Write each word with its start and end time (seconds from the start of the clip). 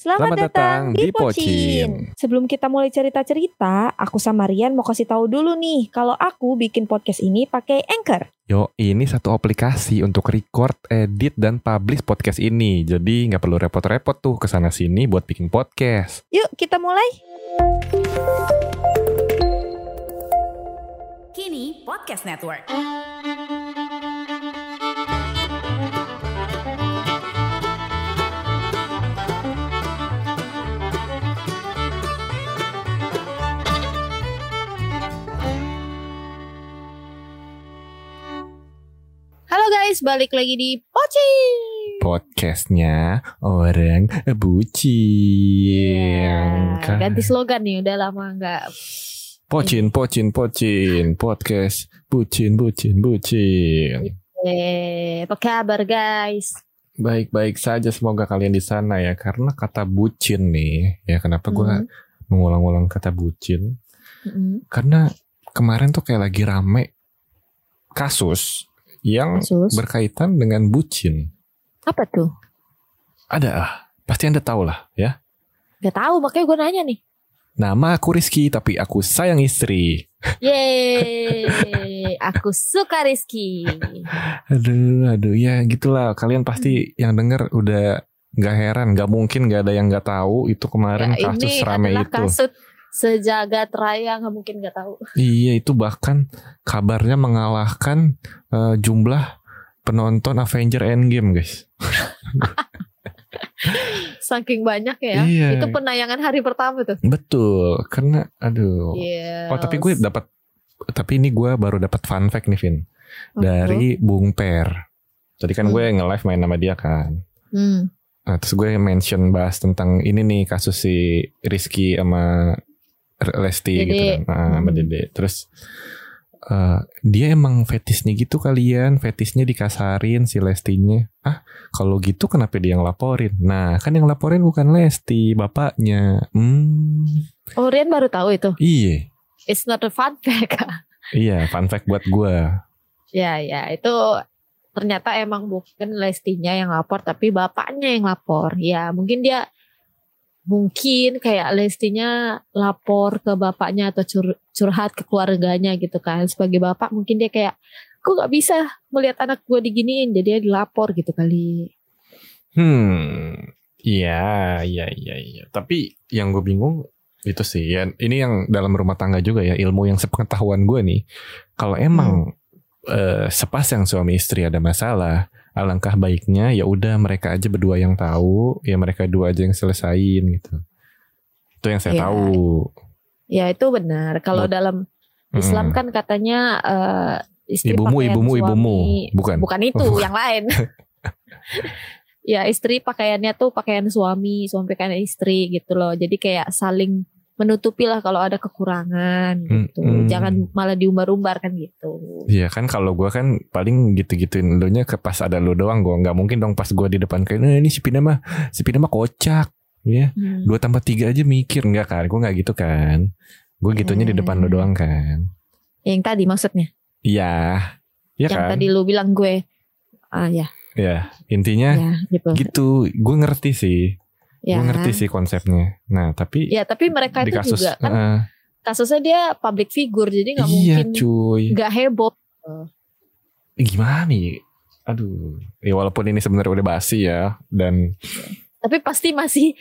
Selamat, 0.00 0.48
datang 0.48 0.96
di 0.96 1.12
Pocin. 1.12 2.16
Sebelum 2.16 2.48
kita 2.48 2.72
mulai 2.72 2.88
cerita-cerita, 2.88 3.92
aku 4.00 4.16
sama 4.16 4.48
Rian 4.48 4.72
mau 4.72 4.80
kasih 4.80 5.04
tahu 5.04 5.28
dulu 5.28 5.52
nih 5.60 5.92
kalau 5.92 6.16
aku 6.16 6.56
bikin 6.56 6.88
podcast 6.88 7.20
ini 7.20 7.44
pakai 7.44 7.84
Anchor. 7.84 8.32
Yo, 8.48 8.72
ini 8.80 9.04
satu 9.04 9.36
aplikasi 9.36 10.00
untuk 10.00 10.32
record, 10.32 10.72
edit, 10.88 11.36
dan 11.36 11.60
publish 11.60 12.00
podcast 12.00 12.40
ini. 12.40 12.80
Jadi 12.80 13.28
nggak 13.28 13.44
perlu 13.44 13.60
repot-repot 13.60 14.16
tuh 14.24 14.40
ke 14.40 14.48
sana 14.48 14.72
sini 14.72 15.04
buat 15.04 15.28
bikin 15.28 15.52
podcast. 15.52 16.24
Yuk 16.32 16.48
kita 16.56 16.80
mulai. 16.80 17.20
Kini 21.36 21.84
Podcast 21.84 22.24
Network. 22.24 22.64
Guys, 39.90 40.06
balik 40.06 40.30
lagi 40.30 40.54
di 40.54 40.78
Pocin. 40.78 41.98
Podcastnya 41.98 43.26
orang 43.42 44.06
bucin. 44.38 44.86
Ya, 46.78 46.94
ganti 46.94 47.26
slogan 47.26 47.66
nih, 47.66 47.82
udah 47.82 47.98
lama 47.98 48.30
nggak. 48.38 48.70
Pocin, 49.50 49.90
pocin, 49.90 50.30
pocin. 50.30 51.18
Podcast 51.18 51.90
bucin, 52.06 52.54
bucin, 52.54 53.02
bucin. 53.02 54.14
Eh, 54.46 55.26
apa 55.26 55.34
kabar 55.34 55.82
guys? 55.82 56.54
Baik-baik 56.94 57.58
saja 57.58 57.90
semoga 57.90 58.30
kalian 58.30 58.54
di 58.54 58.62
sana 58.62 59.02
ya. 59.02 59.18
Karena 59.18 59.50
kata 59.58 59.82
bucin 59.90 60.54
nih, 60.54 61.02
ya 61.02 61.18
kenapa 61.18 61.50
gue 61.50 61.66
Hmm. 61.66 61.90
mengulang-ulang 62.30 62.86
kata 62.86 63.10
bucin? 63.10 63.82
Mm-mm. 64.22 64.70
Karena 64.70 65.10
kemarin 65.50 65.90
tuh 65.90 66.06
kayak 66.06 66.30
lagi 66.30 66.46
rame 66.46 66.94
kasus 67.90 68.69
yang 69.00 69.40
Kasus. 69.40 69.72
berkaitan 69.72 70.36
dengan 70.36 70.68
bucin. 70.68 71.32
Apa 71.82 72.04
tuh? 72.04 72.28
Ada 73.26 73.48
ah, 73.56 73.70
pasti 74.04 74.26
anda 74.26 74.42
tahu 74.42 74.66
lah 74.66 74.90
ya. 74.92 75.22
Gak 75.80 75.96
tahu, 75.96 76.20
makanya 76.20 76.44
gue 76.44 76.56
nanya 76.58 76.82
nih. 76.84 76.98
Nama 77.56 77.96
aku 77.96 78.14
Rizky 78.14 78.48
tapi 78.48 78.76
aku 78.76 79.00
sayang 79.00 79.40
istri. 79.40 80.08
Yeay, 80.40 81.48
aku 82.30 82.52
suka 82.52 83.04
Rizky. 83.04 83.64
Aduh, 84.48 85.08
aduh 85.08 85.34
ya 85.34 85.64
gitulah. 85.64 86.12
Kalian 86.12 86.44
pasti 86.44 86.92
yang 86.94 87.16
denger 87.16 87.48
udah 87.50 88.00
nggak 88.30 88.54
heran, 88.54 88.86
nggak 88.94 89.08
mungkin 89.10 89.50
nggak 89.50 89.66
ada 89.66 89.72
yang 89.74 89.90
nggak 89.90 90.06
tahu 90.06 90.46
itu 90.46 90.62
kemarin 90.68 91.16
Ya, 91.18 91.32
kasus 91.32 91.50
ini 91.50 91.66
rame 91.66 91.88
itu. 91.96 92.06
kasus 92.12 92.50
sejagat 92.90 93.70
raya 93.72 94.18
nggak 94.18 94.34
mungkin 94.34 94.54
nggak 94.60 94.76
tahu. 94.76 94.94
Iya 95.18 95.58
itu 95.58 95.72
bahkan 95.72 96.26
kabarnya 96.62 97.14
mengalahkan 97.14 98.18
eh, 98.50 98.74
jumlah 98.76 99.40
penonton 99.82 100.36
Avenger 100.36 100.82
Endgame 100.84 101.34
guys. 101.34 101.66
Saking 104.20 104.62
banyak 104.62 104.98
ya. 105.00 105.22
Iya. 105.24 105.48
Itu 105.58 105.66
penayangan 105.70 106.20
hari 106.22 106.40
pertama 106.40 106.82
tuh. 106.84 106.96
Betul, 107.02 107.82
karena 107.90 108.26
aduh. 108.38 108.94
Iya. 108.94 109.50
Oh 109.50 109.58
tapi 109.58 109.76
gue 109.76 109.98
dapat, 109.98 110.28
tapi 110.92 111.18
ini 111.18 111.30
gue 111.30 111.56
baru 111.56 111.76
dapat 111.76 112.02
fun 112.06 112.30
fact 112.30 112.46
nih 112.48 112.58
Vin 112.60 112.76
dari 113.34 113.98
Bung 113.98 114.32
Per. 114.32 114.68
Tadi 115.40 115.52
kan 115.56 115.68
Hmm. 115.68 115.74
gue 115.74 115.84
nge-live 115.98 116.24
main 116.28 116.40
sama 116.40 116.56
dia 116.60 116.74
kan. 116.76 117.10
Hmm. 117.50 117.88
Nah, 118.20 118.36
terus 118.36 118.52
gue 118.54 118.76
mention 118.76 119.32
bahas 119.32 119.56
tentang 119.58 120.04
ini 120.04 120.20
nih 120.20 120.42
kasus 120.44 120.84
si 120.84 121.24
Rizky 121.40 121.96
sama 121.96 122.52
Lesti 123.20 123.74
Dede. 123.76 123.86
gitu 123.86 124.02
kan. 124.02 124.18
Nah, 124.26 124.48
sama 124.56 124.70
Hmm. 124.70 124.76
Dede. 124.76 125.00
Terus 125.10 125.34
eh, 126.42 126.78
dia 127.02 127.26
emang 127.30 127.62
fetisnya 127.62 128.12
gitu 128.12 128.36
kalian, 128.36 128.96
fetisnya 128.96 129.44
dikasarin 129.44 130.24
si 130.24 130.40
Lestinya. 130.40 131.04
Ah, 131.20 131.44
kalau 131.70 132.00
gitu 132.00 132.26
kenapa 132.26 132.56
dia 132.56 132.74
yang 132.74 132.82
laporin? 132.82 133.36
Nah, 133.36 133.76
kan 133.76 133.92
yang 133.92 134.04
laporin 134.04 134.40
bukan 134.40 134.72
Lesti, 134.72 135.32
bapaknya. 135.32 136.24
Hmm, 136.32 137.04
Oh 137.54 137.68
Rian 137.68 137.88
baru 137.88 138.08
tahu 138.08 138.32
itu. 138.32 138.50
iya. 138.56 139.10
It's 139.44 139.64
not 139.64 139.80
a 139.80 139.90
fun 139.90 140.16
fact. 140.18 140.56
Iya, 141.10 141.44
fun 141.46 141.66
fact 141.66 141.84
buat 141.84 142.04
gue. 142.04 142.36
ya 143.10 143.42
ya 143.42 143.66
itu 143.68 143.90
ternyata 144.70 145.18
emang 145.18 145.50
bukan 145.50 145.90
Lestinya 145.90 146.54
yang 146.54 146.70
lapor 146.70 147.02
tapi 147.02 147.34
bapaknya 147.34 147.98
yang 147.98 148.06
lapor. 148.06 148.54
Ya 148.54 148.94
mungkin 148.94 149.18
dia 149.18 149.50
mungkin 150.50 151.22
kayak 151.22 151.54
Lestinya 151.54 152.42
lapor 152.50 153.22
ke 153.22 153.38
bapaknya 153.38 153.94
atau 153.94 154.02
cur- 154.02 154.38
curhat 154.50 154.90
ke 154.98 155.06
keluarganya 155.06 155.78
gitu 155.78 156.02
kan 156.02 156.26
sebagai 156.26 156.58
bapak 156.58 156.90
mungkin 156.90 157.22
dia 157.22 157.30
kayak 157.30 157.54
gue 158.02 158.12
gak 158.18 158.32
bisa 158.34 158.66
melihat 158.90 159.22
anak 159.22 159.46
gue 159.46 159.62
diginiin 159.62 160.10
jadi 160.10 160.26
dia 160.26 160.38
dilapor 160.42 160.90
gitu 160.90 161.14
kali 161.14 161.70
Hmm, 162.50 163.38
iya, 163.78 164.58
iya, 164.66 164.90
iya, 164.90 165.14
iya. 165.22 165.44
Tapi 165.54 165.94
yang 166.10 166.34
gue 166.34 166.42
bingung 166.42 166.82
itu 167.22 167.46
sih, 167.46 167.62
ya 167.70 167.86
ini 168.00 168.16
yang 168.18 168.50
dalam 168.50 168.74
rumah 168.74 168.98
tangga 168.98 169.22
juga 169.22 169.46
ya 169.46 169.54
ilmu 169.54 169.86
yang 169.86 170.02
sepengetahuan 170.02 170.66
gue 170.66 170.80
nih. 170.82 171.00
Kalau 171.54 171.78
emang 171.78 172.34
eh, 172.90 173.30
sepasang 173.30 173.86
suami 173.86 174.18
istri 174.18 174.42
ada 174.42 174.58
masalah, 174.58 175.30
alangkah 175.52 175.94
baiknya 175.94 176.50
ya 176.50 176.64
udah 176.64 176.94
mereka 176.96 177.34
aja 177.34 177.46
berdua 177.46 177.76
yang 177.76 177.94
tahu, 177.94 178.62
ya 178.62 178.74
mereka 178.74 179.04
dua 179.04 179.30
aja 179.30 179.42
yang 179.42 179.52
selesain 179.52 180.22
gitu. 180.30 180.54
Itu 181.56 181.66
yang 181.66 181.78
saya 181.78 181.94
Iya. 181.94 182.02
tahu. 182.06 182.70
ya 183.26 183.46
itu 183.46 183.62
benar 183.70 184.18
kalau 184.20 184.44
dalam 184.44 184.90
Islam 185.30 185.70
Mm-mm. 185.70 185.76
kan 185.76 185.86
katanya 185.94 186.38
eh, 186.58 187.16
istri 187.46 187.74
Ibumu, 187.74 188.02
ibumu, 188.02 188.34
suami- 188.34 188.42
ibumu. 188.42 188.78
Bukan. 189.14 189.36
bukan 189.38 189.60
itu 189.62 189.86
yang 189.96 190.10
lain 190.10 190.50
ya 192.26 192.44
istri 192.46 192.78
pakaiannya 192.78 193.32
tuh 193.34 193.50
pakaian 193.50 193.86
suami 193.86 194.44
suami 194.46 194.66
pakaian 194.68 194.98
istri 194.98 195.46
gitu 195.48 195.72
loh 195.74 195.94
jadi 195.94 196.16
kayak 196.16 196.48
saling 196.50 197.06
menutupi 197.40 197.88
lah 197.88 198.04
kalau 198.04 198.20
ada 198.20 198.36
kekurangan 198.36 199.40
gitu. 199.40 199.80
Mm-mm. 199.80 200.04
jangan 200.04 200.52
malah 200.52 200.76
diumbar-umbar 200.76 201.40
kan 201.40 201.56
gitu. 201.56 201.96
Iya 202.28 202.52
kan 202.52 202.68
kalau 202.68 202.92
gue 202.92 203.08
kan 203.08 203.40
paling 203.48 203.96
gitu-gituin 203.96 204.60
lu 204.60 204.68
nya 204.68 204.84
ke 204.84 205.00
pas 205.00 205.16
ada 205.18 205.40
lu 205.40 205.56
doang 205.56 205.80
gue 205.80 205.96
nggak 206.04 206.12
mungkin 206.12 206.36
dong 206.36 206.52
pas 206.52 206.68
gue 206.68 206.88
di 206.92 206.98
depan 207.00 207.24
kayak 207.24 207.40
nah, 207.40 207.56
ini 207.56 207.72
si 207.72 207.80
Pina 207.80 207.98
mah 207.98 208.20
si 208.52 208.60
Pina 208.60 208.76
mah 208.76 208.92
kocak. 208.92 209.48
Ya 209.80 210.12
Hmm. 210.12 210.44
dua 210.44 210.60
tambah 210.60 210.84
tiga 210.84 211.08
aja 211.08 211.24
mikir 211.24 211.64
nggak 211.64 211.88
kan 211.88 212.04
gue 212.04 212.18
nggak 212.20 212.34
gitu 212.36 212.52
kan. 212.52 213.16
Gue 213.56 213.72
gitunya 213.72 214.04
di 214.04 214.12
depan 214.12 214.36
lu 214.36 214.46
Hmm. 214.46 214.54
doang 214.54 214.72
kan. 214.76 215.32
Yang 215.80 216.00
tadi 216.04 216.22
maksudnya? 216.28 216.68
Iya. 217.00 217.34
Iya 218.14 218.28
yang 218.28 218.44
kan? 218.44 218.50
tadi 218.52 218.68
lu 218.68 218.84
bilang 218.84 219.16
gue. 219.16 219.40
Ah 220.12 220.28
ya. 220.28 220.52
Ya 220.76 221.08
intinya 221.26 221.72
ya 221.72 221.92
gitu. 222.12 222.28
gitu. 222.36 222.68
Gue 222.92 223.16
ngerti 223.18 223.50
sih 223.50 223.80
ya 224.40 224.56
gue 224.56 224.66
ngerti 224.66 224.90
sih 224.94 225.08
konsepnya. 225.08 225.80
Nah 225.88 226.12
tapi 226.12 226.48
ya 226.48 226.64
tapi 226.64 226.88
mereka 226.88 227.22
itu 227.22 227.36
kasus 227.36 227.60
juga 227.60 227.76
kan 227.76 227.92
eh, 227.92 228.18
kasusnya 228.60 229.00
dia 229.00 229.20
public 229.34 229.68
figure 229.68 230.08
jadi 230.08 230.30
nggak 230.36 230.48
iya 230.48 230.76
mungkin 230.80 230.88
cuy. 230.96 231.42
nggak 231.52 231.70
heboh. 231.70 232.12
Eh, 233.56 233.64
gimana 233.64 234.08
nih? 234.08 234.40
Aduh. 234.88 235.36
Ya 235.60 235.76
walaupun 235.76 236.08
ini 236.08 236.18
sebenarnya 236.18 236.56
udah 236.56 236.66
basi 236.66 237.04
ya 237.04 237.36
dan 237.52 237.94
tapi 238.60 238.80
pasti 238.80 239.12
masih 239.12 239.56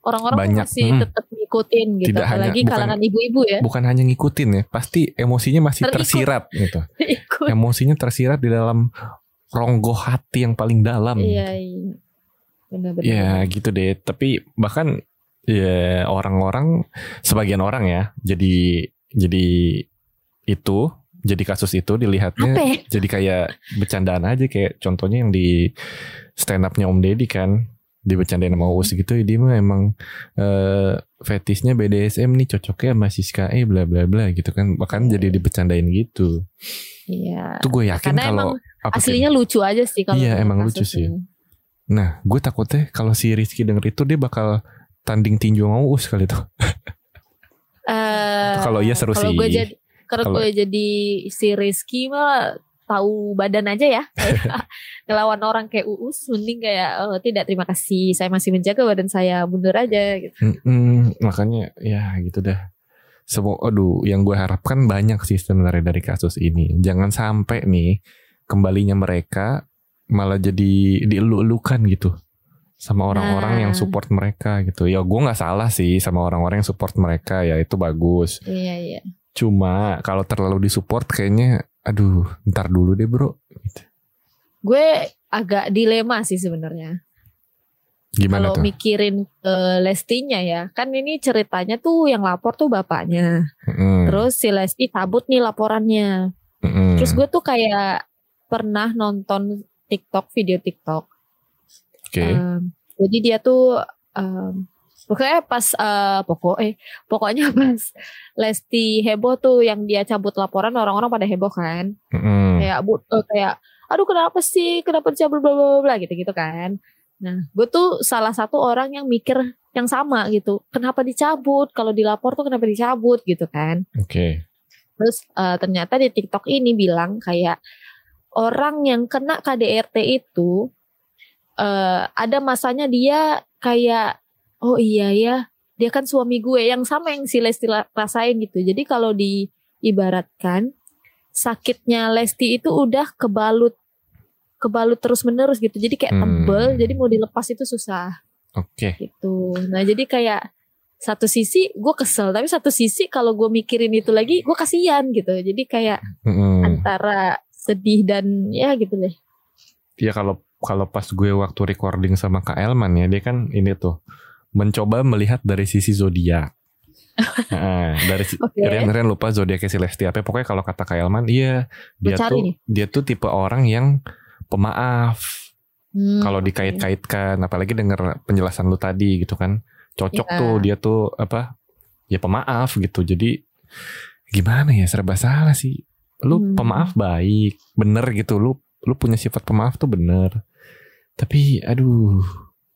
orang-orang 0.00 0.38
Banyak, 0.48 0.64
masih 0.66 0.86
hmm. 0.96 1.00
tetap 1.04 1.24
ngikutin 1.28 1.88
gitu 2.00 2.08
Tidak 2.10 2.24
hanya- 2.24 2.40
apalagi 2.48 2.60
bukan- 2.64 2.72
kalangan 2.72 3.00
ibu-ibu 3.04 3.40
ya. 3.44 3.58
bukan 3.60 3.82
hanya 3.84 4.02
ngikutin 4.08 4.48
ya 4.48 4.62
pasti 4.66 5.00
emosinya 5.12 5.60
masih 5.60 5.82
Terikut. 5.86 5.94
tersirat 6.00 6.42
gitu. 6.50 6.80
Ikut 7.20 7.46
emosinya 7.52 7.94
tersirat 7.94 8.38
di 8.40 8.48
dalam 8.48 8.88
ronggo 9.50 9.92
hati 9.92 10.46
yang 10.46 10.54
paling 10.56 10.80
dalam. 10.80 11.18
iya 11.20 11.52
iya 11.52 11.98
benar-benar 12.70 13.04
Ya 13.04 13.42
gitu 13.50 13.68
deh. 13.68 13.98
Tapi 13.98 14.40
bahkan 14.54 15.02
ya 15.44 16.06
orang-orang 16.06 16.86
sebagian 17.24 17.64
orang 17.64 17.88
ya 17.88 18.02
jadi 18.20 18.86
jadi 19.10 19.46
itu 20.46 20.78
jadi 21.20 21.42
kasus 21.44 21.72
itu 21.76 21.96
dilihatnya 22.00 22.52
apa 22.56 22.62
ya? 22.64 22.76
jadi 22.88 23.06
kayak 23.08 23.44
bercandaan 23.76 24.24
aja 24.24 24.46
kayak 24.46 24.78
contohnya 24.80 25.24
yang 25.26 25.32
di 25.32 25.72
stand 26.36 26.64
upnya 26.64 26.86
Om 26.88 27.00
Deddy 27.00 27.26
kan 27.28 27.66
dibercandain 28.00 28.52
sama 28.52 28.72
Uus 28.72 28.96
gitu 28.96 29.12
dia 29.20 29.36
mah 29.36 29.56
emang 29.60 29.92
eh, 30.40 30.96
fetisnya 31.20 31.76
BDSM 31.76 32.32
nih 32.32 32.56
cocoknya 32.56 32.96
sama 32.96 33.08
Siska 33.12 33.44
E 33.52 33.68
bla 33.68 33.84
bla 33.84 34.08
bla 34.08 34.32
gitu 34.32 34.48
kan 34.56 34.80
bahkan 34.80 35.04
jadi 35.08 35.28
dibercandain 35.28 35.84
gitu 35.92 36.48
iya 37.04 37.60
tuh 37.60 37.68
gue 37.68 37.92
yakin 37.92 38.16
kalau 38.16 38.56
sih? 38.56 38.88
aslinya 38.96 39.28
lucu 39.28 39.60
aja 39.60 39.84
sih 39.84 40.04
kalau 40.08 40.16
Iya, 40.16 40.40
emang 40.40 40.64
lucu 40.64 40.80
kasusnya. 40.80 41.20
Nah, 41.90 42.22
gue 42.22 42.38
takutnya 42.38 42.86
kalau 42.94 43.12
si 43.12 43.34
Rizky 43.34 43.66
denger 43.66 43.90
itu 43.90 44.06
dia 44.06 44.14
bakal 44.14 44.62
tanding 45.02 45.36
tinju 45.36 45.66
sama 45.66 45.82
Uus 45.82 46.06
kali 46.06 46.24
tuh. 46.30 46.42
Eh, 47.90 48.56
Kalau 48.62 48.86
iya 48.86 48.94
seru 48.94 49.18
sih. 49.18 49.34
gue 49.34 49.48
jadi 49.50 49.74
kalau 50.06 50.38
gue 50.38 50.54
jadi 50.54 50.88
si 51.26 51.58
Rizky 51.58 52.06
mah 52.06 52.54
tahu 52.86 53.34
badan 53.34 53.66
aja 53.66 53.86
ya. 53.86 54.02
Ngelawan 55.10 55.42
orang 55.42 55.66
kayak 55.66 55.90
Uus 55.90 56.30
mending 56.30 56.62
kayak 56.62 57.02
oh, 57.02 57.18
tidak 57.18 57.50
terima 57.50 57.66
kasih 57.66 58.14
saya 58.14 58.30
masih 58.30 58.54
menjaga 58.54 58.86
badan 58.86 59.10
saya 59.10 59.42
mundur 59.46 59.74
aja 59.74 60.22
gitu. 60.22 60.38
Mm-mm, 60.38 61.18
makanya 61.18 61.74
ya 61.82 62.14
gitu 62.22 62.38
dah. 62.42 62.70
Semua, 63.26 63.58
aduh, 63.62 64.02
yang 64.02 64.26
gue 64.26 64.34
harapkan 64.34 64.86
banyak 64.90 65.22
sih 65.22 65.38
sebenarnya 65.38 65.90
dari 65.94 66.02
kasus 66.02 66.34
ini. 66.38 66.78
Jangan 66.78 67.10
sampai 67.14 67.62
nih 67.62 68.02
kembalinya 68.46 68.98
mereka 68.98 69.69
malah 70.10 70.36
jadi 70.36 70.72
dielu-elukan 71.06 71.80
gitu 71.86 72.10
sama 72.74 73.06
orang-orang 73.06 73.52
Nah. 73.54 73.62
yang 73.68 73.74
support 73.76 74.08
mereka 74.08 74.64
gitu. 74.64 74.88
Ya 74.88 75.00
gue 75.00 75.20
nggak 75.20 75.36
salah 75.36 75.68
sih 75.68 76.00
sama 76.00 76.24
orang-orang 76.24 76.60
yang 76.64 76.68
support 76.68 76.96
mereka 76.96 77.44
ya 77.44 77.56
itu 77.56 77.76
bagus. 77.76 78.40
Iya 78.42 78.74
iya. 78.76 79.00
Cuma 79.30 80.00
kalau 80.02 80.24
terlalu 80.24 80.66
disupport 80.66 81.06
kayaknya, 81.06 81.62
aduh, 81.80 82.26
ntar 82.44 82.66
dulu 82.66 82.92
deh 82.92 83.06
bro. 83.06 83.36
Gitu. 83.46 83.82
Gue 84.60 84.86
agak 85.28 85.70
dilema 85.70 86.20
sih 86.20 86.36
sebenarnya. 86.36 87.04
Gimana 88.10 88.50
Kalau 88.50 88.58
tuh? 88.58 88.64
mikirin 88.66 89.22
eh, 89.22 89.78
Lestinya 89.78 90.42
ya, 90.42 90.66
kan 90.74 90.90
ini 90.90 91.22
ceritanya 91.22 91.78
tuh 91.78 92.10
yang 92.10 92.26
lapor 92.26 92.58
tuh 92.58 92.66
bapaknya. 92.66 93.54
Mm-mm, 93.70 94.10
Terus 94.10 94.34
si 94.34 94.50
Lesti 94.50 94.90
cabut 94.90 95.22
nih 95.30 95.38
laporannya. 95.38 96.34
mm-mm. 96.58 96.98
Terus 96.98 97.14
gue 97.14 97.26
tuh 97.30 97.38
kayak 97.38 98.02
pernah 98.50 98.90
nonton 98.90 99.62
TikTok 99.90 100.30
video 100.30 100.62
TikTok. 100.62 101.04
Oke. 102.06 102.22
Em, 102.22 102.70
jadi 102.94 103.16
dia 103.18 103.36
tuh 103.42 103.82
em, 104.14 104.70
pokoknya 105.10 105.42
pas 105.42 105.66
eh 105.74 106.20
pokok 106.22 106.56
eh 106.62 106.74
pokoknya 107.10 107.50
pas 107.58 107.82
Lesti 108.38 109.02
heboh 109.02 109.34
tuh 109.42 109.66
yang 109.66 109.82
dia 109.90 110.06
cabut 110.06 110.34
laporan 110.38 110.70
orang-orang 110.78 111.10
pada 111.10 111.26
heboh 111.26 111.50
kan. 111.50 111.98
Mm-mm. 112.14 112.62
Kayak 112.62 112.78
bu 112.86 113.02
eh, 113.02 113.24
kayak 113.26 113.54
aduh 113.90 114.06
kenapa 114.06 114.38
sih 114.38 114.86
kenapa 114.86 115.10
dicabut 115.10 115.42
bla 115.42 115.50
bla 115.50 115.82
bla 115.82 115.94
gitu-gitu 115.98 116.30
kan. 116.30 116.78
Nah, 117.20 117.44
gue 117.52 117.66
tuh 117.68 118.00
salah 118.00 118.32
satu 118.32 118.56
orang 118.56 118.96
yang 118.96 119.04
mikir 119.04 119.36
yang 119.76 119.84
sama 119.84 120.26
gitu. 120.32 120.64
Kenapa 120.72 121.04
dicabut? 121.04 121.68
Kalau 121.70 121.92
dilapor 121.92 122.32
tuh 122.32 122.48
kenapa 122.48 122.64
dicabut 122.64 123.20
gitu 123.28 123.44
kan? 123.44 123.84
Oke. 124.00 124.48
Terus 124.96 125.16
eh, 125.36 125.56
ternyata 125.60 126.00
di 126.00 126.08
TikTok 126.08 126.48
ini 126.48 126.72
bilang 126.72 127.20
kayak 127.20 127.60
orang 128.32 128.86
yang 128.86 129.06
kena 129.06 129.38
KDRT 129.38 129.96
itu 130.22 130.70
eh, 131.56 132.02
ada 132.06 132.38
masanya 132.38 132.86
dia 132.86 133.42
kayak 133.58 134.20
oh 134.60 134.76
iya 134.76 135.10
ya 135.12 135.36
dia 135.74 135.88
kan 135.88 136.04
suami 136.04 136.38
gue 136.38 136.68
yang 136.68 136.84
sama 136.84 137.16
yang 137.16 137.24
si 137.24 137.40
Lesti 137.40 137.64
rasain 137.96 138.36
gitu. 138.36 138.60
Jadi 138.60 138.84
kalau 138.84 139.16
diibaratkan 139.16 140.76
sakitnya 141.32 142.12
Lesti 142.12 142.60
itu 142.60 142.68
udah 142.68 143.16
kebalut 143.16 143.72
kebalut 144.60 145.00
terus 145.00 145.24
menerus 145.24 145.56
gitu. 145.56 145.72
Jadi 145.72 145.96
kayak 145.96 146.12
Hmm. 146.12 146.44
tebel. 146.44 146.64
Jadi 146.76 146.92
mau 146.92 147.08
dilepas 147.08 147.48
itu 147.48 147.64
susah 147.64 148.12
Oke. 148.52 148.92
gitu. 149.00 149.56
Nah 149.72 149.80
jadi 149.80 150.04
kayak 150.04 150.52
satu 151.00 151.24
sisi 151.24 151.72
gue 151.72 151.94
kesel, 151.96 152.28
tapi 152.28 152.44
satu 152.44 152.68
sisi 152.68 153.08
kalau 153.08 153.32
gue 153.32 153.48
mikirin 153.48 153.88
itu 153.96 154.12
lagi 154.12 154.44
gue 154.44 154.52
kasihan 154.52 155.08
gitu. 155.08 155.32
Jadi 155.32 155.64
kayak 155.64 156.04
Mm-mm. 156.28 156.60
antara 156.60 157.40
sedih 157.60 158.00
dan 158.02 158.24
ya 158.48 158.72
gitu 158.74 158.96
deh. 158.96 159.12
Ya 159.96 160.10
kalau 160.10 160.34
kalau 160.58 160.84
pas 160.86 161.04
gue 161.04 161.30
waktu 161.30 161.60
recording 161.66 162.14
sama 162.14 162.40
Kak 162.40 162.56
Elman 162.56 162.92
ya 162.94 163.06
dia 163.06 163.20
kan 163.20 163.48
ini 163.50 163.72
tuh 163.74 164.00
mencoba 164.50 165.00
melihat 165.02 165.40
dari 165.42 165.64
sisi 165.64 165.92
zodiak. 165.92 166.56
Nah, 167.52 168.00
dari 168.00 168.24
si- 168.24 168.40
Oke. 168.40 168.56
Rian-Rian 168.58 169.04
lupa 169.04 169.28
zodiaknya 169.28 169.68
si 169.68 169.76
Lesti 169.76 170.04
apa 170.04 170.20
pokoknya 170.20 170.46
kalau 170.46 170.62
kata 170.62 170.82
Kak 170.82 170.96
Elman 170.96 171.28
iya 171.28 171.68
dia 171.98 172.16
tuh 172.16 172.40
nih. 172.40 172.54
dia 172.64 172.86
tuh 172.86 173.02
tipe 173.02 173.26
orang 173.26 173.64
yang 173.64 174.00
pemaaf 174.46 175.20
Hmm, 175.90 176.22
kalau 176.22 176.38
dikait-kaitkan 176.38 177.34
apalagi 177.40 177.74
denger 177.74 178.22
penjelasan 178.22 178.70
lu 178.70 178.78
tadi 178.78 179.18
gitu 179.18 179.34
kan 179.34 179.58
cocok 179.92 180.22
Iya. 180.24 180.38
tuh 180.38 180.52
dia 180.56 180.74
tuh 180.76 181.00
apa 181.12 181.58
ya 182.06 182.16
pemaaf 182.16 182.78
gitu 182.78 183.02
jadi 183.02 183.42
gimana 184.28 184.70
ya 184.70 184.86
serba 184.86 185.18
salah 185.18 185.50
sih 185.50 185.82
lu 186.22 186.36
Hmm. 186.36 186.54
pemaaf 186.54 186.92
baik 186.92 187.56
bener 187.72 188.04
gitu 188.10 188.36
lu 188.36 188.52
lu 188.80 188.94
punya 188.94 189.14
sifat 189.14 189.40
pemaaf 189.40 189.76
tuh 189.76 189.86
bener 189.86 190.44
tapi 191.12 191.60
aduh 191.60 192.20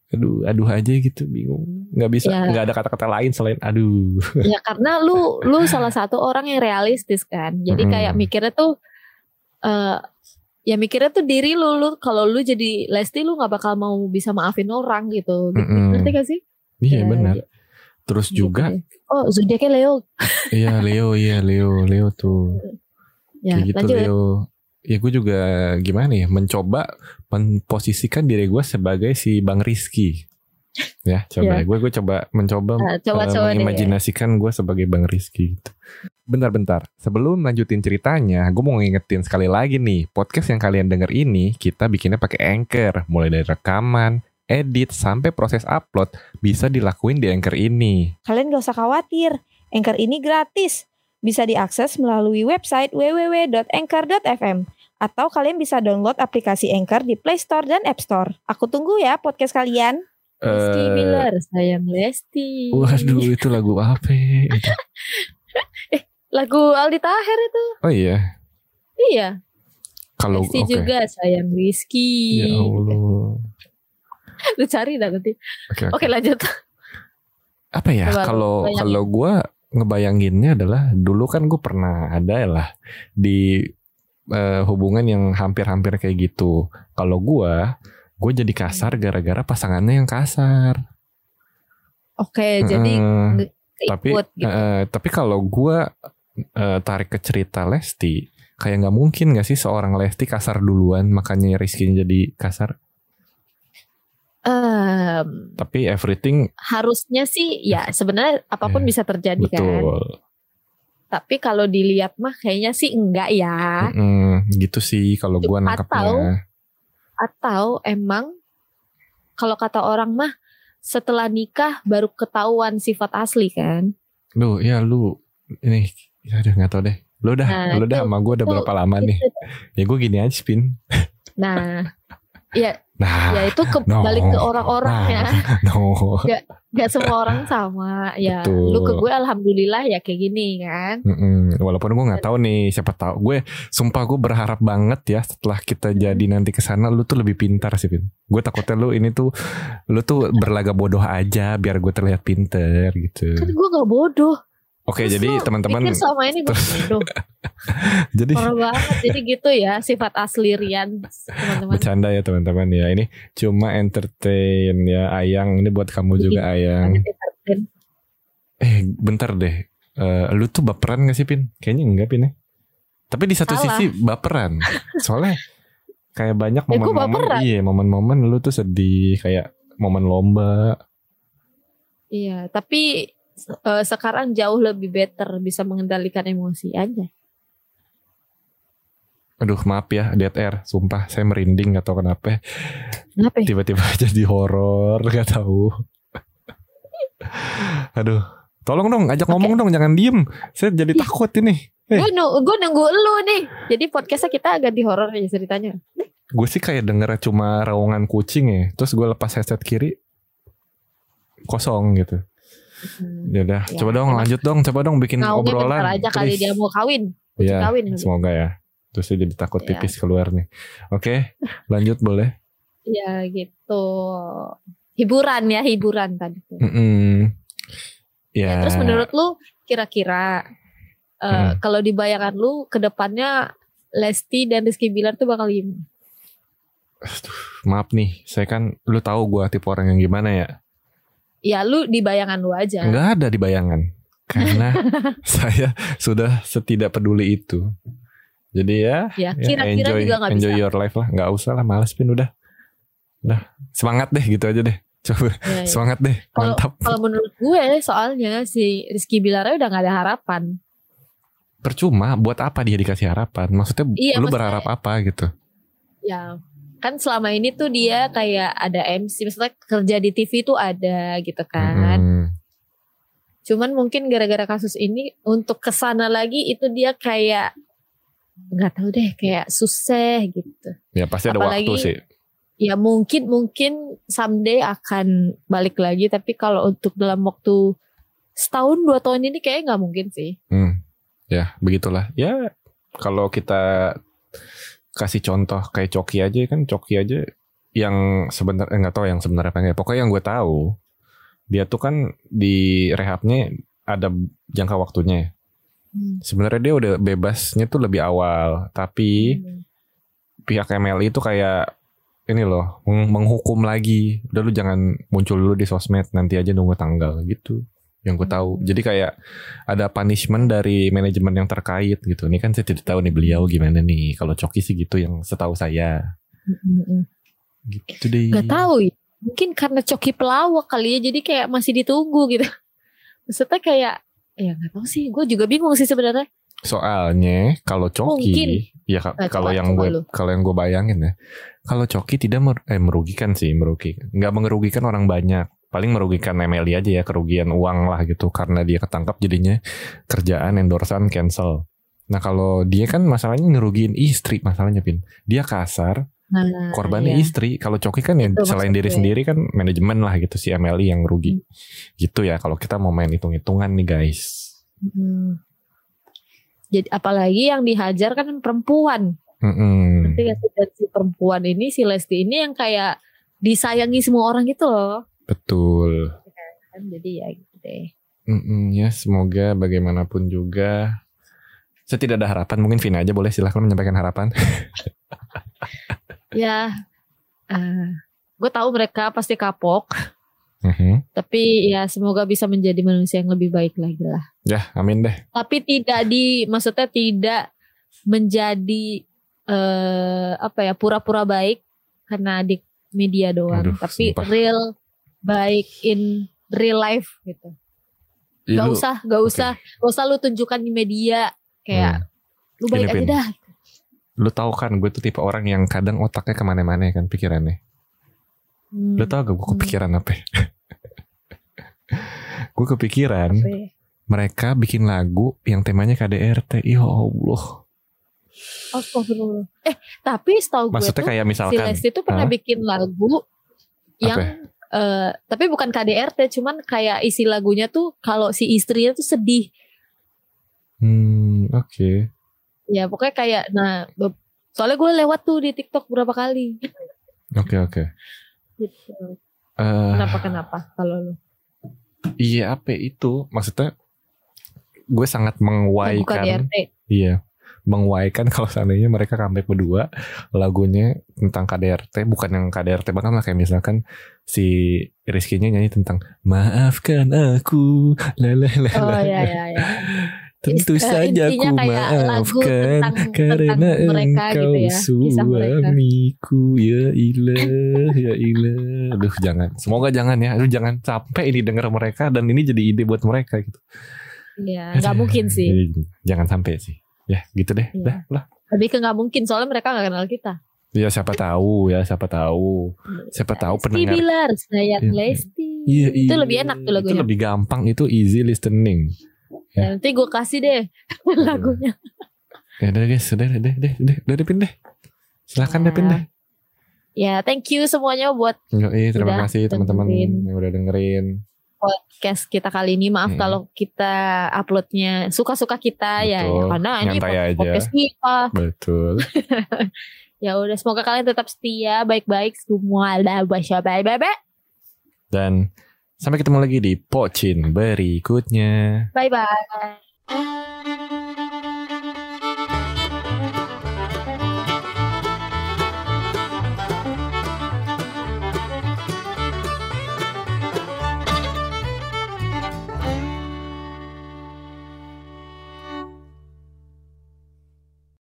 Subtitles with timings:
[0.09, 2.47] aduh aduh aja gitu bingung nggak bisa Ya.
[2.47, 4.15] nggak ada kata-kata lain selain aduh
[4.47, 7.59] Ya karena lu lu salah satu orang yang realistis kan.
[7.59, 7.93] Jadi Mm-mm.
[7.93, 8.79] kayak mikirnya tuh
[9.61, 9.99] eh
[10.63, 14.31] ya mikirnya tuh diri lu lu kalau lu jadi Lesti lu nggak bakal mau bisa
[14.31, 15.51] maafin orang gitu.
[15.51, 15.93] Mm-mm.
[15.93, 16.41] Ngerti gak sih?
[16.79, 17.45] iya Ya, benar ya,
[18.05, 18.71] terus gitu juga.
[19.07, 19.95] Oh zodiaknya Leo.
[20.51, 22.61] iya Leo iya Leo Leo tuh
[23.45, 23.97] Ya kayak gitu lanjut.
[24.01, 24.25] Leo
[24.85, 25.41] ya gue juga
[25.81, 26.85] gimana ya mencoba
[27.29, 30.29] memposisikan diri gue sebagai si Bang Rizky
[31.05, 31.65] ya coba Ya.
[31.65, 33.63] gue gue coba mencoba Nah, coba coba deh.
[33.63, 35.71] mengimajinasikan gue sebagai Bang Rizky gitu.
[36.25, 41.53] Bentar-bentar, sebelum lanjutin ceritanya, gue mau ngingetin sekali lagi nih, podcast yang kalian denger ini
[41.53, 46.09] kita bikinnya pakai Anchor, mulai dari rekaman, edit sampai proses upload
[46.41, 48.17] bisa dilakuin di Anchor ini.
[48.25, 50.89] Kalian gak usah khawatir, Anchor ini gratis.
[51.25, 57.81] Bisa diakses melalui website www.anchor.fm atau kalian bisa download aplikasi Anchor di Play Store dan
[57.83, 58.37] App Store.
[58.45, 60.05] Aku tunggu ya podcast kalian.
[60.37, 62.69] Lesti Eh, Miller, sayang Lesti.
[62.71, 64.13] Waduh, itu lagu apa?
[64.13, 64.45] ya?
[64.53, 64.73] Itu.
[66.29, 67.65] Lagu Aldi Taher itu.
[67.81, 68.37] Oh iya,
[69.09, 69.39] Iya.
[70.15, 70.69] kalau Lesti oke.
[70.69, 72.43] juga sayang Rizky.
[72.43, 73.39] Ya Allah.
[74.59, 75.33] Lu cari dah nanti.
[75.71, 75.95] Oke, oke.
[75.97, 76.37] Oke lanjut.
[77.71, 79.33] apa ya kalau kalau gue
[79.75, 82.69] ngebayanginnya adalah dulu kan gue pernah ada lah
[83.11, 83.67] di
[84.31, 87.75] eh, hubungan yang hampir-hampir kayak gitu kalau gue
[88.15, 90.87] gue jadi kasar gara-gara pasangannya yang kasar
[92.15, 93.51] Oke jadi Heeh.
[93.75, 94.47] keikut tapi gitu.
[94.47, 95.83] eh, tapi kalau gue
[96.39, 101.59] eh, tarik ke cerita Lesti kayak nggak mungkin gak sih seorang Lesti kasar duluan makanya
[101.59, 102.79] Rizky jadi kasar
[104.45, 109.61] Em, tapi everything harusnya sih ya sebenarnya apa pun Ya, bisa terjadi kan.
[109.65, 110.21] betul
[111.05, 113.87] Tapi kalau dilihat mah kayaknya sih enggak ya.
[113.89, 116.43] Mm-mm, gitu sih kalau gue Atau- nangkepnya
[117.15, 118.35] Atau emang
[119.33, 120.33] kalau kata orang mah
[120.79, 123.95] setelah nikah baru ketahuan sifat asli kan.
[124.35, 125.15] Lu ya lu
[125.63, 125.87] ini
[126.21, 126.99] ya udah nggak tau deh.
[127.23, 129.17] Lu udah Nah, lu udah itu- sama gue udah itu- berapa lama nih?
[129.17, 130.75] Itu- Ya gue gini aja spin.
[131.35, 131.95] Nah,
[132.55, 134.31] ya Nah, ya itu kembali no.
[134.31, 135.27] ke orang-orangnya.
[135.67, 135.99] no.
[136.71, 138.15] Gak semua orang sama.
[138.15, 138.71] Ya, Betul.
[138.71, 141.03] lu ke gue alhamdulillah ya kayak gini kan.
[141.03, 141.59] Mm-mm.
[141.59, 143.43] Walaupun gue nggak tahu nih siapa tahu gue
[143.75, 147.75] sumpah gue berharap banget ya setelah kita jadi nanti ke sana lu tuh lebih pintar
[147.83, 148.07] sih Pin.
[148.31, 149.35] Gue takutnya lu ini tuh
[149.91, 153.35] lu tuh berlagak bodoh aja biar gue terlihat pinter gitu.
[153.35, 154.39] Kan gue gak bodoh.
[154.85, 156.45] Oke, Terus jadi teman-teman selama ini
[158.19, 158.97] jadi Parah banget.
[159.01, 161.73] Jadi gitu ya sifat asli Rian teman-teman.
[161.73, 162.93] bercanda ya teman-teman ya.
[162.93, 165.57] Ini cuma entertain ya Ayang.
[165.57, 167.01] Ini buat kamu juga Ayang.
[168.57, 169.57] Eh, bentar deh.
[169.95, 171.49] Eh, lu tuh baperan gak sih Pin?
[171.57, 172.31] Kayaknya enggak Pin ya.
[173.07, 173.65] Tapi di satu Salah.
[173.73, 174.61] sisi baperan.
[174.99, 175.39] Soalnya
[176.13, 177.41] kayak banyak Ya, gua momen-momen baperan.
[177.41, 180.77] iya, momen-momen lu tuh sedih kayak momen lomba.
[182.07, 187.07] Iya, tapi eh, sekarang jauh lebih better bisa mengendalikan emosi aja.
[189.43, 190.63] Aduh, maaf ya, dead air.
[190.63, 192.39] Sumpah, saya merinding atau kenapa.
[193.13, 193.43] Kenapa?
[193.43, 193.47] ya?
[193.51, 195.75] Tiba-tiba jadi horor, gak tahu.
[197.99, 198.23] Aduh,
[198.63, 200.23] tolong dong, ajak ngomong dong, jangan diem.
[200.55, 201.75] Saya jadi takut ini.
[201.91, 202.01] Eh.
[202.01, 203.43] Gue nunggu, gue nunggu lu nih.
[203.75, 205.77] Jadi podcastnya kita ganti horor aja ceritanya.
[206.33, 208.63] Gue sih kayak denger cuma raungan kucing ya.
[208.73, 209.99] Terus gue lepas headset kiri,
[211.45, 212.25] kosong gitu.
[212.97, 213.31] Hmm.
[213.31, 215.81] Ya udah, Ya, coba dong lanjut dong, coba dong bikin bentar obrolan.
[215.83, 217.17] aja kali dia mau kawin.
[217.35, 217.85] Iya, kawin.
[217.95, 218.49] semoga ya.
[218.91, 219.75] Terus dia jadi takut Iya.
[219.75, 220.47] pipis keluar nih.
[220.89, 221.35] Oke,
[221.67, 222.39] lanjut boleh.
[222.83, 223.85] Ya gitu.
[224.95, 226.39] Hiburan ya, hiburan tadi.
[226.45, 226.61] tuh.
[226.61, 227.35] Mm-mm.
[228.31, 228.61] Ya.
[228.61, 229.27] Terus menurut lu
[229.65, 230.45] kira-kira
[231.17, 231.57] eh, Hmm.
[231.59, 233.51] kalau di bayangan lu ke depannya
[233.91, 235.81] Lesti dan Rizky Bilar tuh bakal gimana?
[237.65, 240.49] maaf nih, saya kan lu tahu gue tipe orang yang gimana ya?
[241.45, 242.89] Ya lu di bayangan lu aja.
[242.89, 243.81] Enggak ada di bayangan.
[244.25, 244.73] Karena
[245.29, 247.69] saya sudah setidak peduli itu.
[248.51, 250.33] Jadi ya, Ya, ya kira-kira enjoy, juga bisa.
[250.33, 251.07] enjoy your life lah.
[251.07, 252.33] Nggak usah lah, males pin udah.
[253.21, 254.77] Udah, semangat deh gitu aja deh.
[255.05, 255.69] Coba Ya, ya.
[255.69, 256.81] semangat deh, mantap.
[256.81, 260.57] kalau menurut gue soalnya si Rizky Bilar udah nggak ada harapan.
[261.61, 263.53] Percuma, buat apa dia dikasih harapan?
[263.53, 265.27] Maksudnya Iya, lu maksudnya- berharap apa gitu?
[266.01, 266.41] Ya
[266.85, 271.41] kan selama ini tuh dia kayak ada MC, maksudnya kerja di TV tuh ada gitu
[271.49, 271.97] kan.
[271.97, 272.25] Mm-mm.
[273.45, 277.57] Cuman mungkin gara-gara kasus ini untuk ke sana lagi itu dia kayak
[278.53, 280.71] nggak tahu deh kayak susah gitu.
[280.93, 281.97] Ya pasti ada Apalagi- waktu sih.
[282.61, 287.75] Ya mungkin mungkin someday akan balik lagi tapi kalau untuk dalam waktu
[288.37, 290.37] setahun dua tahun ini kayak nggak mungkin sih.
[290.53, 290.85] Hmm.
[291.33, 292.13] Ya, begitulah.
[292.15, 292.53] Ya,
[293.01, 293.97] kalau kita
[294.95, 297.27] kasih contoh kayak Coki aja kan Coki aja
[297.75, 299.79] yang sebenarnya eh, nggak tahu yang sebenarnya apa enggak.
[299.79, 300.57] Pokoknya yang gue tahu
[301.51, 303.53] dia tuh kan di rehabnya
[303.85, 304.09] ada
[304.49, 305.35] jangka waktunya.
[305.93, 306.23] Hmm.
[306.23, 309.43] Sebenarnya dia udah bebasnya tuh lebih awal, tapi
[310.47, 311.75] pihak MLI itu kayak
[312.25, 314.25] ini loh meng- menghukum lagi.
[314.33, 317.67] Udah lu jangan muncul dulu di sosmed, nanti aja nunggu tanggal gitu.
[318.05, 318.51] Yang gue tahu.
[318.61, 319.13] Jadi kayak
[319.65, 322.29] ada punishment dari manajemen yang terkait gitu.
[322.29, 324.13] Ini kan saya tidak tahu nih beliau gimana nih.
[324.15, 326.05] Kalau Coki sih gitu yang setahu saya.
[326.45, 327.09] Mm-mm.
[327.65, 328.29] Gitu deh.
[328.31, 328.95] Gak tahu ya.
[329.25, 332.45] Mungkin karena coki pelawak kali ya jadi kayak masih ditunggu gitu.
[333.25, 333.95] Maksudnya kayak
[334.37, 335.09] ya nggak tahu sih.
[335.09, 336.29] Gue juga bingung sih sebenarnya.
[336.65, 338.49] Soalnya kalau Coki, Mungkin.
[338.89, 341.13] ya Nah, kalau yang gue kalau yang gue bayangin ya,
[341.65, 346.79] kalau Coki tidak mer- eh, merugikan sih merugikan, nggak merugikan orang banyak, paling merugikan Emily
[346.79, 349.59] aja ya kerugian uang lah gitu karena dia ketangkap jadinya
[350.07, 351.67] kerjaan endorsan cancel.
[352.07, 357.23] Nah kalau dia kan masalahnya ngerugiin istri masalahnya pin, dia kasar, Nah, korbannya iya.
[357.23, 357.61] istri.
[357.61, 358.97] Kalau Coki kan ya Itu selain diri gue.
[358.97, 361.45] sendiri kan manajemen lah gitu si Emily yang rugi,
[362.01, 362.41] gitu ya.
[362.41, 364.21] Kalau kita mau main hitung-hitungan nih guys.
[364.81, 365.39] Hmm.
[366.73, 369.21] Jadi apalagi yang dihajar kan perempuan.
[370.17, 372.99] Sih dan si perempuan ini si Lesti ini yang kayak
[373.39, 375.05] disayangi semua orang gitu loh.
[375.25, 376.13] Betul.
[376.71, 377.85] Kan jadi ya gitu deh.
[378.25, 380.97] Mm-mm, ya semoga bagaimanapun juga
[381.85, 384.33] saya tidak ada harapan mungkin Vina aja boleh silahkan menyampaikan harapan
[386.35, 386.73] Ya,
[388.35, 389.93] gue tahu mereka pasti kapok,
[390.65, 391.13] Mhm.
[391.13, 394.25] tapi ya semoga bisa menjadi manusia yang lebih baik lagi lah.
[394.43, 397.53] ya amin deh Tapi tidak di, maksudnya tidak
[398.03, 399.05] menjadi
[399.45, 401.61] eh apa ya pura-pura baik
[402.09, 402.57] karena di
[402.91, 404.25] media doang, Aduh, tapi sumpah.
[404.25, 404.73] real
[405.25, 407.57] baik in real life gitu.
[408.45, 411.33] Ih, Gak lu- usah, gak usah, gak usah lu tunjukkan di media
[411.65, 412.05] kayak
[412.59, 413.09] lu baik Gini, aja Pin.
[413.09, 413.27] dah.
[414.15, 417.59] lu tahu kan gue tuh tipe orang yang kadang otaknya ke mana-mana kan pikirannya
[418.69, 420.11] Hmm, lu tahu gak gue kepikiran apa
[422.55, 423.69] gue kepikiran apa ya?
[424.05, 427.65] mereka bikin lagu yang temanya KDRT ya Allah
[428.71, 429.47] Astagfirullah.
[429.63, 432.31] Eh, tapi setahu gue maksudnya tuh kayak si misalkan Lesti tuh pernah Hah?
[432.31, 433.23] bikin lagu
[433.97, 434.44] yang
[434.75, 439.55] eh tapi bukan KDRT, cuman kayak isi lagunya tuh kalau si istrinya tuh sedih.
[440.83, 442.11] hmm oke
[442.67, 443.87] Ya pokoknya kayak nah
[444.51, 446.59] soalnya gue lewat tuh di TikTok berapa kali.
[447.35, 447.83] oke oke
[448.55, 448.95] Gitu.
[449.55, 451.15] Eh, Kenapa kenapa kalau lu?
[452.19, 453.75] Iya apa itu maksudnya
[454.85, 456.47] gue sangat menguaikan.
[456.87, 457.25] Iya,
[457.65, 459.89] menguaikan kalau seandainya mereka comeback berdua
[460.31, 463.89] lagunya tentang KDRT, bukan yang KDRT banget lah kayak misalkan
[464.25, 468.49] si Rizky-nya nyanyi tentang maafkan aku, lele.
[468.77, 469.65] Oh ya ya ya.
[470.45, 472.53] Tentu Is- saja intinya ku kayak lagu maafkan
[472.85, 477.45] tentang- karena tentang mereka engkau gitu ya, suamiku ya ilah
[477.97, 478.93] ya ilah.
[478.93, 482.85] Aduh jangan, semoga jangan ya, aduh jangan sampai ini denger mereka dan ini jadi ide
[482.85, 483.57] buat mereka gitu.
[484.45, 485.49] Iya, nggak mungkin sih.
[486.05, 486.77] Jangan sampai sih.
[487.07, 487.83] Ya gitu deh, Iya.
[487.83, 488.25] dah lah.
[488.51, 490.33] Lebih ke nggak mungkin soalnya mereka nggak kenal kita.
[490.73, 492.73] Ya siapa tahu ya siapa tahu.
[493.09, 493.93] Siapa tahu Lesti pendengar.
[493.95, 494.93] Bilar, sayang Iya.
[494.93, 495.49] Lesti.
[495.65, 496.21] Iya, Itu iya.
[496.21, 497.01] lebih enak tuh Itu lagunya.
[497.01, 498.93] lebih gampang itu easy listening.
[499.55, 500.63] Ya, nanti gue kasih deh
[501.29, 501.73] lagunya.
[502.59, 504.53] Ya udah guys, udah udah udah udah udah deh, deh.
[505.25, 506.03] Silakan deh Pin deh.
[506.95, 511.27] Ya, thank you semuanya buat Yoi, terima Udah kasih teman-teman yang udah dengerin.
[511.65, 512.93] Podcast kita kali ini.
[512.93, 513.21] Maaf Hmm.
[513.21, 513.95] kalau kita
[514.31, 516.29] uploadnya suka-suka kita ya, ya.
[516.29, 516.49] Betul.
[516.53, 516.99] Karena ini
[517.35, 518.17] podcast kita.
[518.31, 518.95] Betul.
[520.23, 522.97] Ya udah, semoga kalian tetap setia, baik-baik semua.
[523.05, 523.45] Dah, bye
[523.85, 524.09] bye.
[525.13, 525.53] Dan
[526.01, 528.89] sampai ketemu lagi di Pocin berikutnya.
[528.97, 530.94] Bye bye.